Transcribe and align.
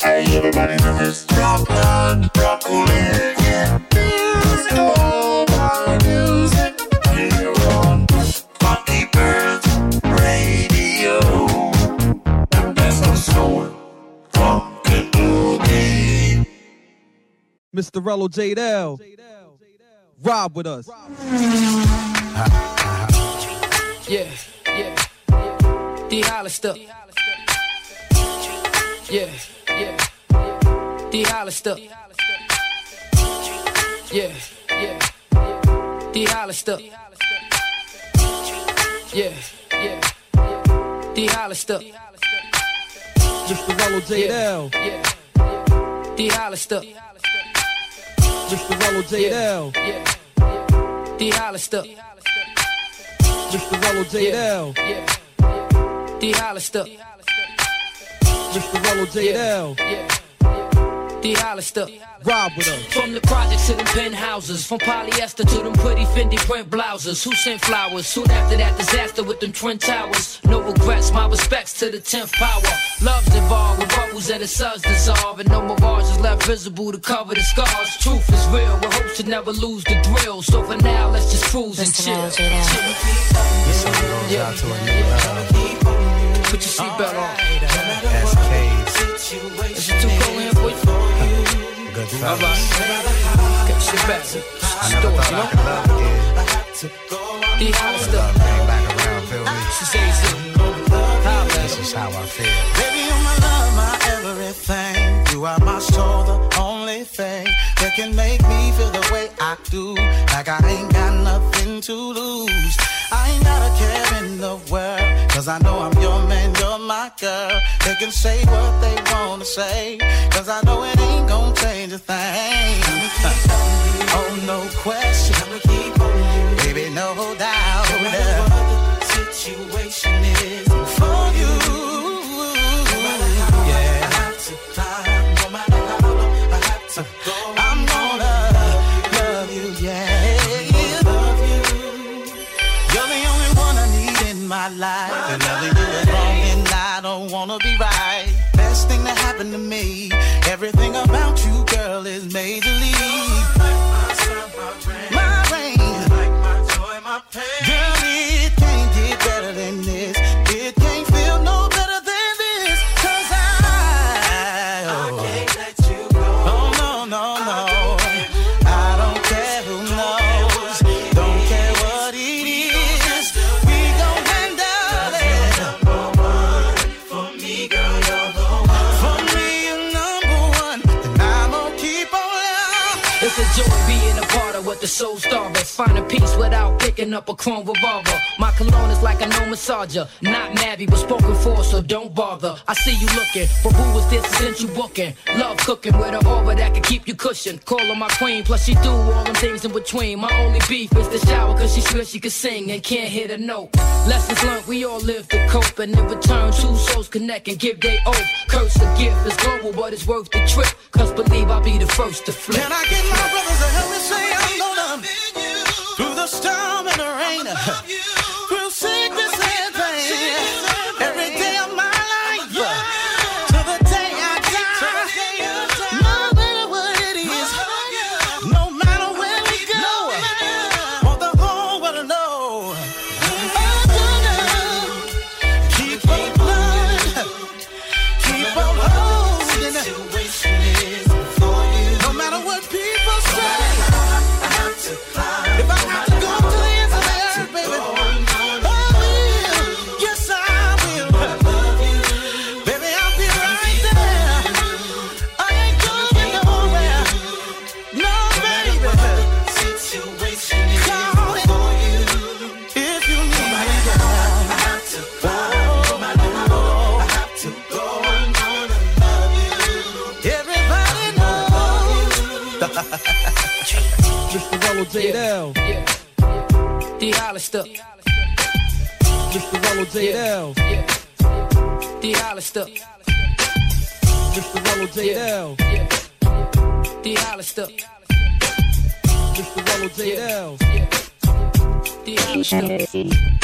Hey, 0.00 0.24
everybody 0.36 0.76
know 0.76 0.96
this. 0.98 1.26
Rockland, 1.36 2.32
broccoli, 2.32 2.84
yeah. 2.86 3.80
Here's 3.92 4.72
all 4.78 5.44
my 5.46 5.98
music. 6.04 6.80
Here 7.14 7.52
on 7.76 8.06
Funky 8.60 9.06
Pearls 9.12 9.64
Radio. 10.04 11.20
The 12.50 12.72
best 12.76 13.04
of 13.06 13.18
soul, 13.18 13.70
funk 14.32 14.88
and 14.90 15.12
boogie. 15.12 16.46
Mr. 17.74 18.00
Rello 18.02 18.30
J-Del. 18.30 19.00
Rob 20.22 20.56
with 20.56 20.66
us. 20.66 20.88
Yeah, 24.08 24.30
yeah. 24.66 26.08
D 26.08 26.20
Hollister. 26.22 26.74
Yeah, 29.10 29.30
yeah. 29.80 31.10
D 31.10 31.22
Hollister. 31.24 31.76
Yeah, 34.10 34.32
yeah. 34.70 34.98
D 36.12 36.24
Hollister. 36.24 36.78
Yeah, 39.12 39.32
yeah. 39.72 40.00
D 41.14 41.26
Hollister. 41.26 41.80
Mr. 43.48 43.72
Rello 43.78 44.00
J-Del. 44.06 44.70
Yeah. 44.74 45.02
D 46.16 46.28
Hollister. 46.28 46.82
Mr. 48.50 48.74
Rello 48.80 49.02
J-Del. 49.08 49.72
Yeah. 49.74 50.04
D 51.18 51.30
Hollister. 51.30 51.82
Mr. 53.52 53.76
Rello 53.82 54.04
J-Del. 54.04 54.72
Yeah. 54.76 55.06
D 56.20 56.32
Hollister. 56.32 56.84
Mr. 58.48 58.80
Rello 58.82 59.12
J-Del. 59.12 59.76
Yeah. 59.78 60.08
D 61.20 61.34
Hollister. 61.34 61.86
Rob 62.24 62.52
with 62.56 62.68
us. 62.68 62.84
From 62.86 63.12
the 63.12 63.20
projects 63.20 63.66
to 63.66 63.74
them 63.74 63.86
penthouses, 63.86 64.66
from 64.66 64.78
polyester 64.78 65.46
to 65.48 65.62
them 65.62 65.74
pretty 65.74 66.04
Fendi 66.06 66.36
print 66.38 66.70
blouses. 66.70 67.22
Who 67.24 67.32
sent 67.32 67.60
flowers? 67.60 68.06
Soon 68.06 68.30
after 68.30 68.56
that 68.56 68.76
disaster 68.78 69.22
with 69.22 69.40
them 69.40 69.52
twin 69.52 69.78
towers. 69.78 70.40
No 70.44 70.62
regrets, 70.62 71.12
my 71.12 71.26
respects 71.28 71.78
to 71.80 71.90
the 71.90 71.98
10th 71.98 72.32
power. 72.32 72.62
Love's 73.02 73.34
involved 73.34 73.80
with 73.80 73.90
bubbles 73.90 74.30
and 74.30 74.42
the 74.42 74.46
suns 74.46 74.82
dissolve. 74.82 75.40
And 75.40 75.50
no 75.50 75.60
mirage 75.62 76.10
is 76.10 76.18
left 76.20 76.44
visible 76.44 76.92
to 76.92 76.98
cover 76.98 77.34
the 77.34 77.42
scars. 77.42 77.96
Truth 77.98 78.32
is 78.32 78.46
real, 78.48 78.74
with 78.80 78.92
hopes 78.94 79.16
to 79.18 79.24
never 79.24 79.52
lose 79.52 79.84
the 79.84 80.00
thrill. 80.02 80.42
So 80.42 80.62
for 80.64 80.76
now, 80.76 81.10
let's 81.10 81.30
just 81.30 81.44
cruise 81.46 81.78
and 81.78 81.92
chill. 81.92 82.22
This 83.66 83.82
song 83.82 83.92
goes 83.92 85.52
out 85.52 85.57
Put 86.48 86.60
your 86.64 86.72
seatbelt 86.72 87.12
on. 87.12 87.36
SK's 88.24 88.96
Is 89.78 89.90
it 89.90 90.00
too 90.00 90.08
cold 90.08 90.36
in 90.36 90.42
here 90.42 90.52
for 90.54 90.70
you? 90.70 90.76
good 91.92 92.08
All 92.24 92.36
fellas. 92.36 92.40
right. 92.40 93.68
Get 93.68 93.82
shit 93.82 94.02
back. 94.08 94.22
I 94.80 94.88
never 94.92 95.10
thought 95.10 95.32
I 95.34 95.46
could 95.50 95.64
love 95.68 95.84
again. 95.92 97.58
D 97.58 97.70
Hollister. 97.72 98.16
Love 98.16 98.34
came 98.34 98.66
back 98.66 98.84
around, 98.88 99.26
feel 99.28 99.44
me? 99.44 99.60
She 99.76 99.84
says 99.84 100.18
it. 100.24 100.48
This 101.62 101.78
is 101.80 101.92
how 101.92 102.08
I 102.08 102.22
feel. 102.24 102.46
Baby, 102.80 103.00
you're 103.08 103.22
my 103.28 103.36
love, 103.44 103.76
my 103.76 103.92
everything. 104.14 105.26
You 105.32 105.44
are 105.44 105.58
my 105.60 105.78
soul, 105.80 106.24
the 106.24 106.58
only 106.60 107.04
thing 107.04 107.46
that 107.80 107.92
can 107.94 108.16
make 108.16 108.40
me 108.48 108.72
feel 108.72 108.90
the 108.90 109.06
way 109.12 109.28
I 109.40 109.56
do. 109.70 109.94
Like 110.32 110.48
I 110.48 110.60
ain't 110.66 110.90
got 110.92 111.12
nothing 111.22 111.82
to 111.82 111.92
lose. 111.94 112.76
I 113.12 113.32
ain't 113.32 113.44
got 113.44 113.60
a 113.68 113.70
care 113.78 114.24
in 114.24 114.38
the 114.38 114.56
world. 114.70 115.17
Cause 115.38 115.46
I 115.46 115.60
know 115.60 115.78
I'm 115.78 115.92
your 116.02 116.20
man, 116.26 116.52
you're 116.56 116.80
my 116.80 117.12
girl. 117.16 117.60
They 117.84 117.94
can 117.94 118.10
say 118.10 118.44
what 118.46 118.80
they 118.80 118.96
wanna 119.12 119.44
say. 119.44 119.96
Cause 120.30 120.48
I 120.48 120.60
know 120.62 120.82
it 120.82 120.98
ain't 120.98 121.28
gonna 121.28 121.54
change 121.54 121.92
a 121.92 121.98
thing. 121.98 122.82
oh, 124.18 124.42
no 124.48 124.68
question. 124.82 125.36
Baby, 126.64 126.92
no 126.92 127.14
doubt. 127.38 127.86
No 127.88 128.02
matter 128.02 128.50
what 128.50 128.98
the 128.98 129.06
Situation 129.06 130.24
is 130.24 130.66
for 130.98 131.32
you. 131.38 131.97
My 144.48 144.68
life. 144.70 145.12
And 145.12 145.42
loving 145.42 145.76
you 145.76 145.88
is 146.00 146.06
wrong 146.08 146.40
and 146.52 146.68
I 146.68 147.00
don't 147.02 147.30
wanna 147.30 147.58
be 147.58 147.76
right. 147.78 148.26
Best 148.54 148.88
thing 148.88 149.04
that 149.04 149.18
happened 149.18 149.52
to 149.52 149.58
me. 149.58 150.10
Everything 150.48 150.96
about 150.96 151.44
you, 151.44 151.64
girl, 151.66 152.06
is 152.06 152.32
major 152.32 152.77
starvers. 185.78 185.98
a 185.98 186.02
peace 186.08 186.36
without 186.36 186.78
picking 186.78 187.14
up 187.14 187.28
a 187.28 187.34
chrome 187.34 187.66
revolver. 187.66 188.18
My 188.38 188.50
cologne 188.52 188.90
is 188.90 189.02
like 189.02 189.20
a 189.20 189.26
no 189.26 189.40
massager. 189.50 190.08
Not 190.22 190.54
Nabby, 190.54 190.86
but 190.86 190.96
spoken 190.96 191.34
for, 191.36 191.62
so 191.64 191.80
don't 191.80 192.14
bother. 192.14 192.56
I 192.66 192.74
see 192.74 192.96
you 192.96 193.06
looking, 193.14 193.46
but 193.62 193.72
who 193.72 193.94
was 193.94 194.08
this 194.10 194.24
since 194.38 194.62
you 194.62 194.68
booking? 194.68 195.14
Love 195.36 195.58
cooking 195.58 195.96
with 195.96 196.14
an 196.14 196.26
aura 196.26 196.54
that 196.56 196.74
can 196.74 196.82
keep 196.82 197.06
you 197.08 197.14
cushioned. 197.14 197.64
Call 197.64 197.84
her 197.84 197.94
my 197.94 198.08
queen, 198.08 198.44
plus 198.44 198.64
she 198.64 198.74
do 198.74 198.90
all 198.90 199.24
them 199.24 199.34
things 199.36 199.64
in 199.64 199.72
between. 199.72 200.20
My 200.20 200.32
only 200.44 200.60
beef 200.68 200.94
is 200.96 201.08
the 201.08 201.18
shower, 201.26 201.56
cause 201.56 201.74
she 201.74 201.80
swears 201.80 202.10
she 202.10 202.20
can 202.20 202.30
sing 202.30 202.70
and 202.70 202.82
can't 202.82 203.08
hit 203.08 203.30
a 203.30 203.38
note. 203.38 203.74
Lessons 204.06 204.42
learned, 204.44 204.66
we 204.66 204.84
all 204.84 205.00
live 205.00 205.28
to 205.28 205.46
cope, 205.48 205.78
and 205.78 205.96
in 205.96 206.06
return, 206.06 206.52
two 206.52 206.76
souls 206.76 207.08
connect 207.08 207.48
and 207.48 207.58
give 207.58 207.80
they 207.80 207.98
oath. 208.06 208.28
Curse 208.48 208.76
a 208.76 208.96
gift 208.98 209.26
is 209.26 209.36
global, 209.36 209.72
but 209.72 209.92
it's 209.92 210.06
worth 210.06 210.30
the 210.30 210.44
trip. 210.46 210.72
Cause 210.90 211.12
believe 211.12 211.50
I'll 211.50 211.62
be 211.62 211.78
the 211.78 211.86
first 211.86 212.26
to 212.26 212.32
flip. 212.32 212.60
Can 212.60 212.72
I 212.72 212.84
get 212.88 213.04
my 213.10 213.30
brothers 213.30 213.58
to 213.58 213.68
help 213.76 213.90
me 213.90 213.98
say 213.98 214.47
storm 216.38 216.86
and 216.86 217.00
the 217.00 217.10
rain, 217.18 218.17
Hollister. 287.58 287.88
Mr. 289.34 289.64
Rello 289.66 289.88
J-Del. 289.96 290.56
D 292.04 292.16
Hollister. 292.16 292.86
Yeah. 292.92 293.37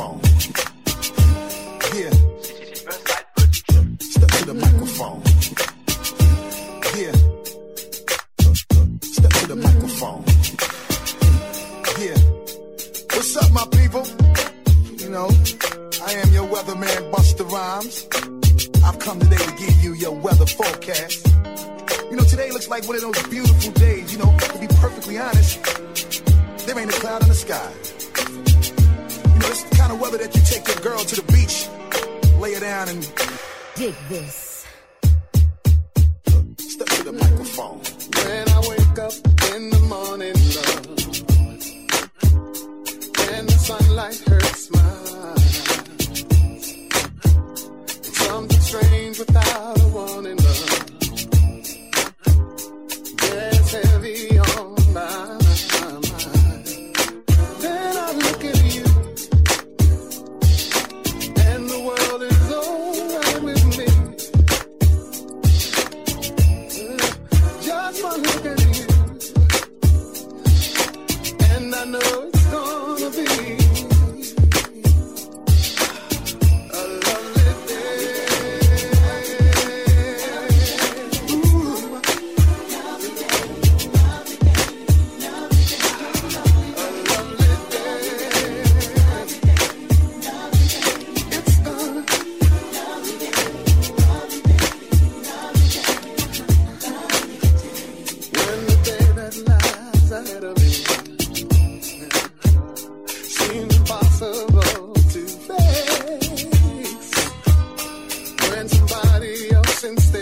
Microphone. 0.00 0.29
Somebody 109.80 109.96
else 109.96 110.19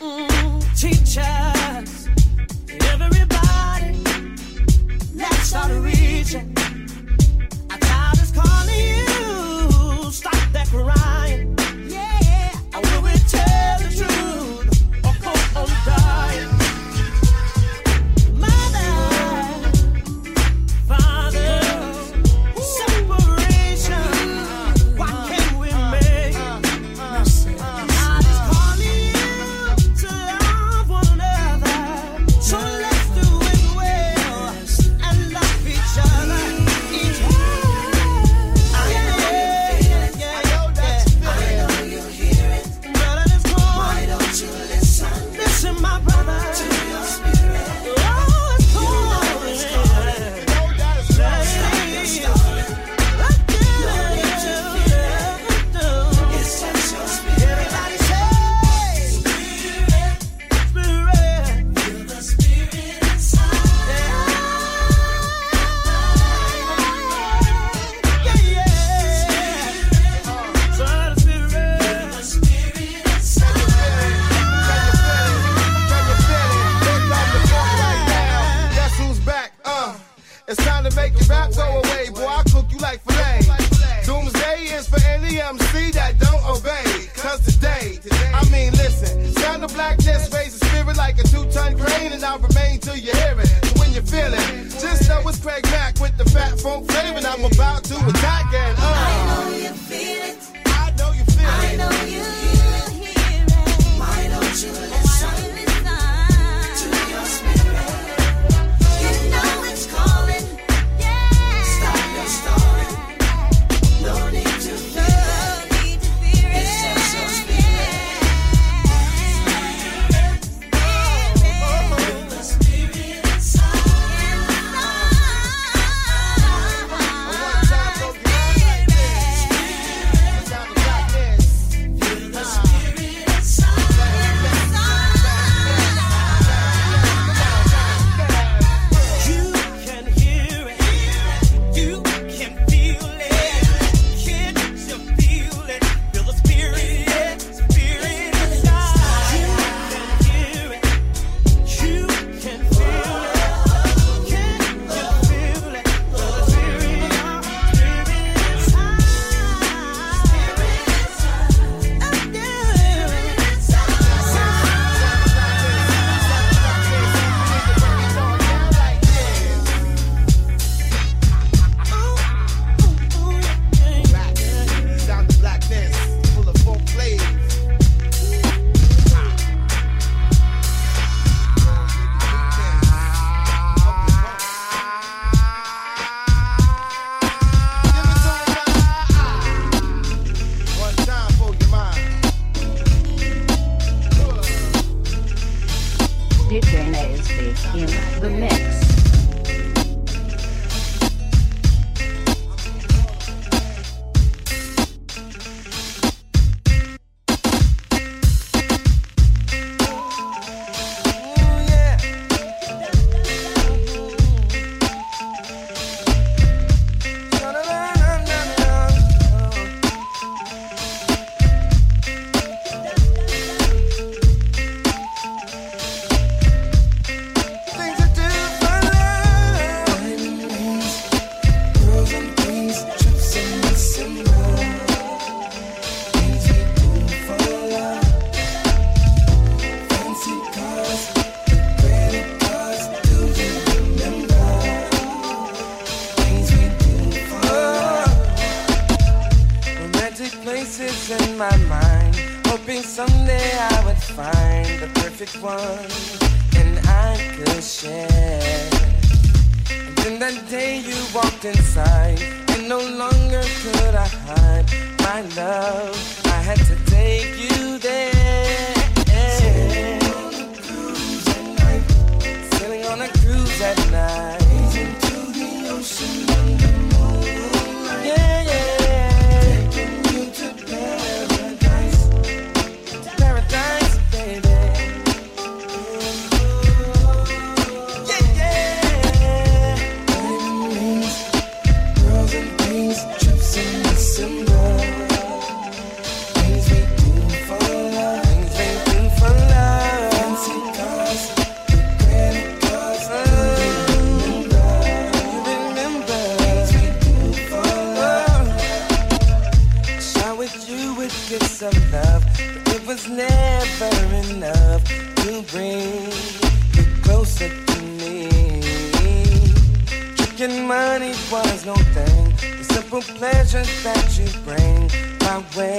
inside. 0.00 0.26
Mm, 0.76 1.55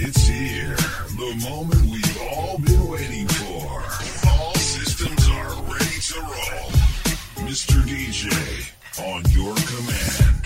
It's 0.00 0.28
here. 0.28 0.76
The 1.16 1.48
moment 1.50 1.82
we've 1.90 2.22
all 2.30 2.56
been 2.58 2.88
waiting 2.88 3.26
for. 3.26 3.82
All 4.30 4.54
systems 4.54 5.28
are 5.28 5.60
ready 5.64 5.98
to 6.00 6.20
roll. 6.20 6.70
Mr. 7.44 7.82
DJ, 7.82 8.30
on 9.02 9.24
your 9.32 9.56
command. 9.56 10.37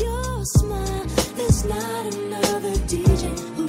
your 0.00 0.44
smile. 0.44 1.04
There's 1.36 1.64
not 1.64 2.14
another 2.14 2.74
DJ 2.86 3.38
who 3.56 3.67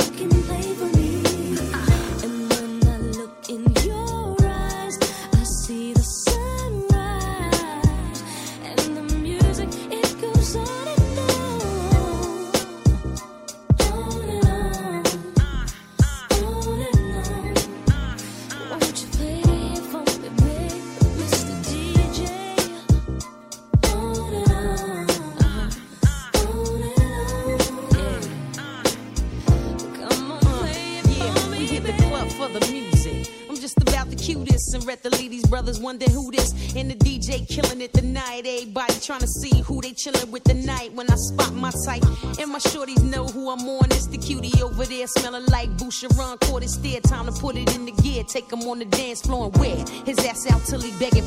him 48.52 48.62
on 48.68 48.80
the 48.80 48.86
dance 48.86 49.22
floor 49.22 49.46
and 49.46 49.58
wet 49.58 49.90
his 49.90 50.18
ass 50.20 50.50
out 50.52 50.64
till 50.66 50.82
he 50.82 50.92
begging 51.00 51.19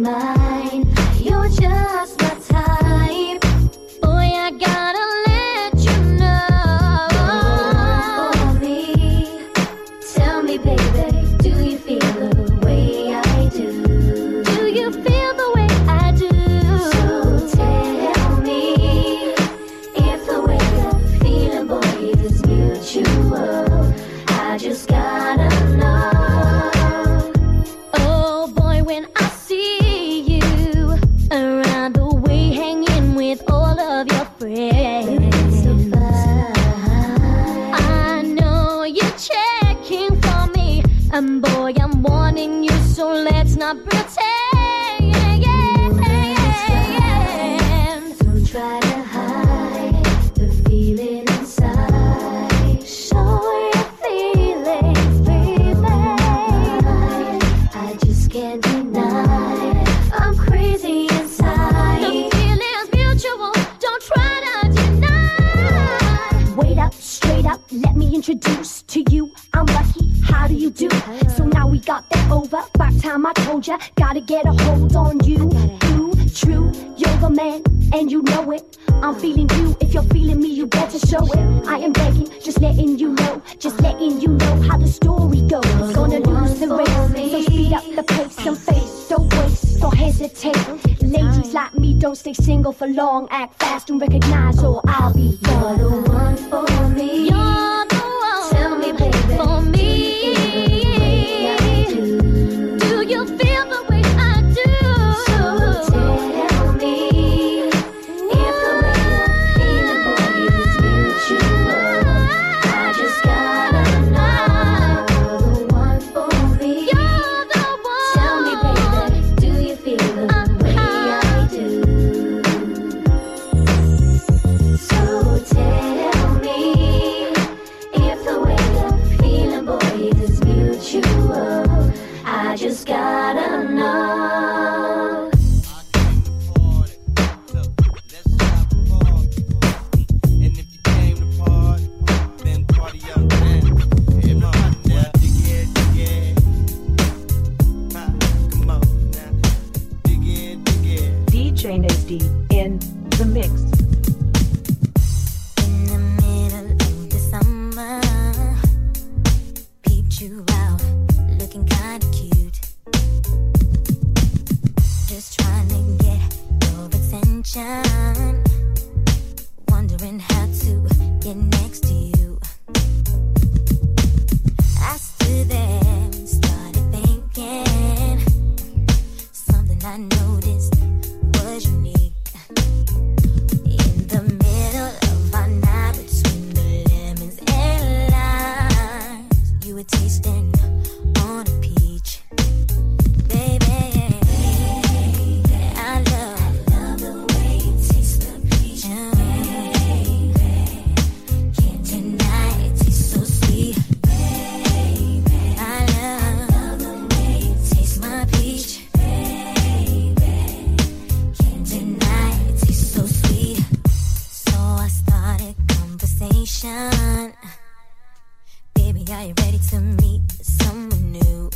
you 0.00 0.39
you 219.24 219.34
ready 219.40 219.58
to 219.58 219.80
meet 219.80 220.22
someone 220.40 221.12
new? 221.12 221.50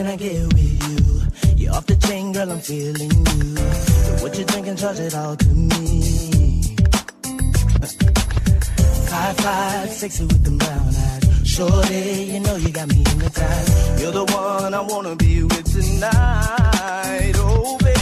can 0.00 0.08
I 0.08 0.16
get 0.16 0.54
with 0.54 0.78
you? 0.88 1.56
You're 1.56 1.74
off 1.74 1.84
the 1.84 1.94
chain, 1.96 2.32
girl, 2.32 2.50
I'm 2.50 2.60
feeling 2.60 3.10
you. 3.10 3.56
So 4.04 4.12
what 4.22 4.38
you 4.38 4.44
drinking, 4.46 4.76
charge 4.76 4.98
it 4.98 5.14
all 5.14 5.36
to 5.36 5.48
me. 5.48 6.76
Five, 9.10 9.36
five, 9.36 9.90
sexy 9.90 10.24
with 10.24 10.42
them 10.42 10.56
brown 10.56 10.88
eyes. 10.88 11.46
Shorty, 11.46 12.30
you 12.32 12.40
know 12.40 12.56
you 12.56 12.70
got 12.70 12.88
me 12.88 12.96
in 12.96 13.04
the 13.04 13.10
hypnotized. 13.10 14.00
You're 14.00 14.12
the 14.12 14.24
one 14.24 14.72
I 14.72 14.80
wanna 14.80 15.16
be 15.16 15.42
with 15.42 15.70
tonight, 15.70 17.32
oh 17.36 17.76
baby. 17.78 17.99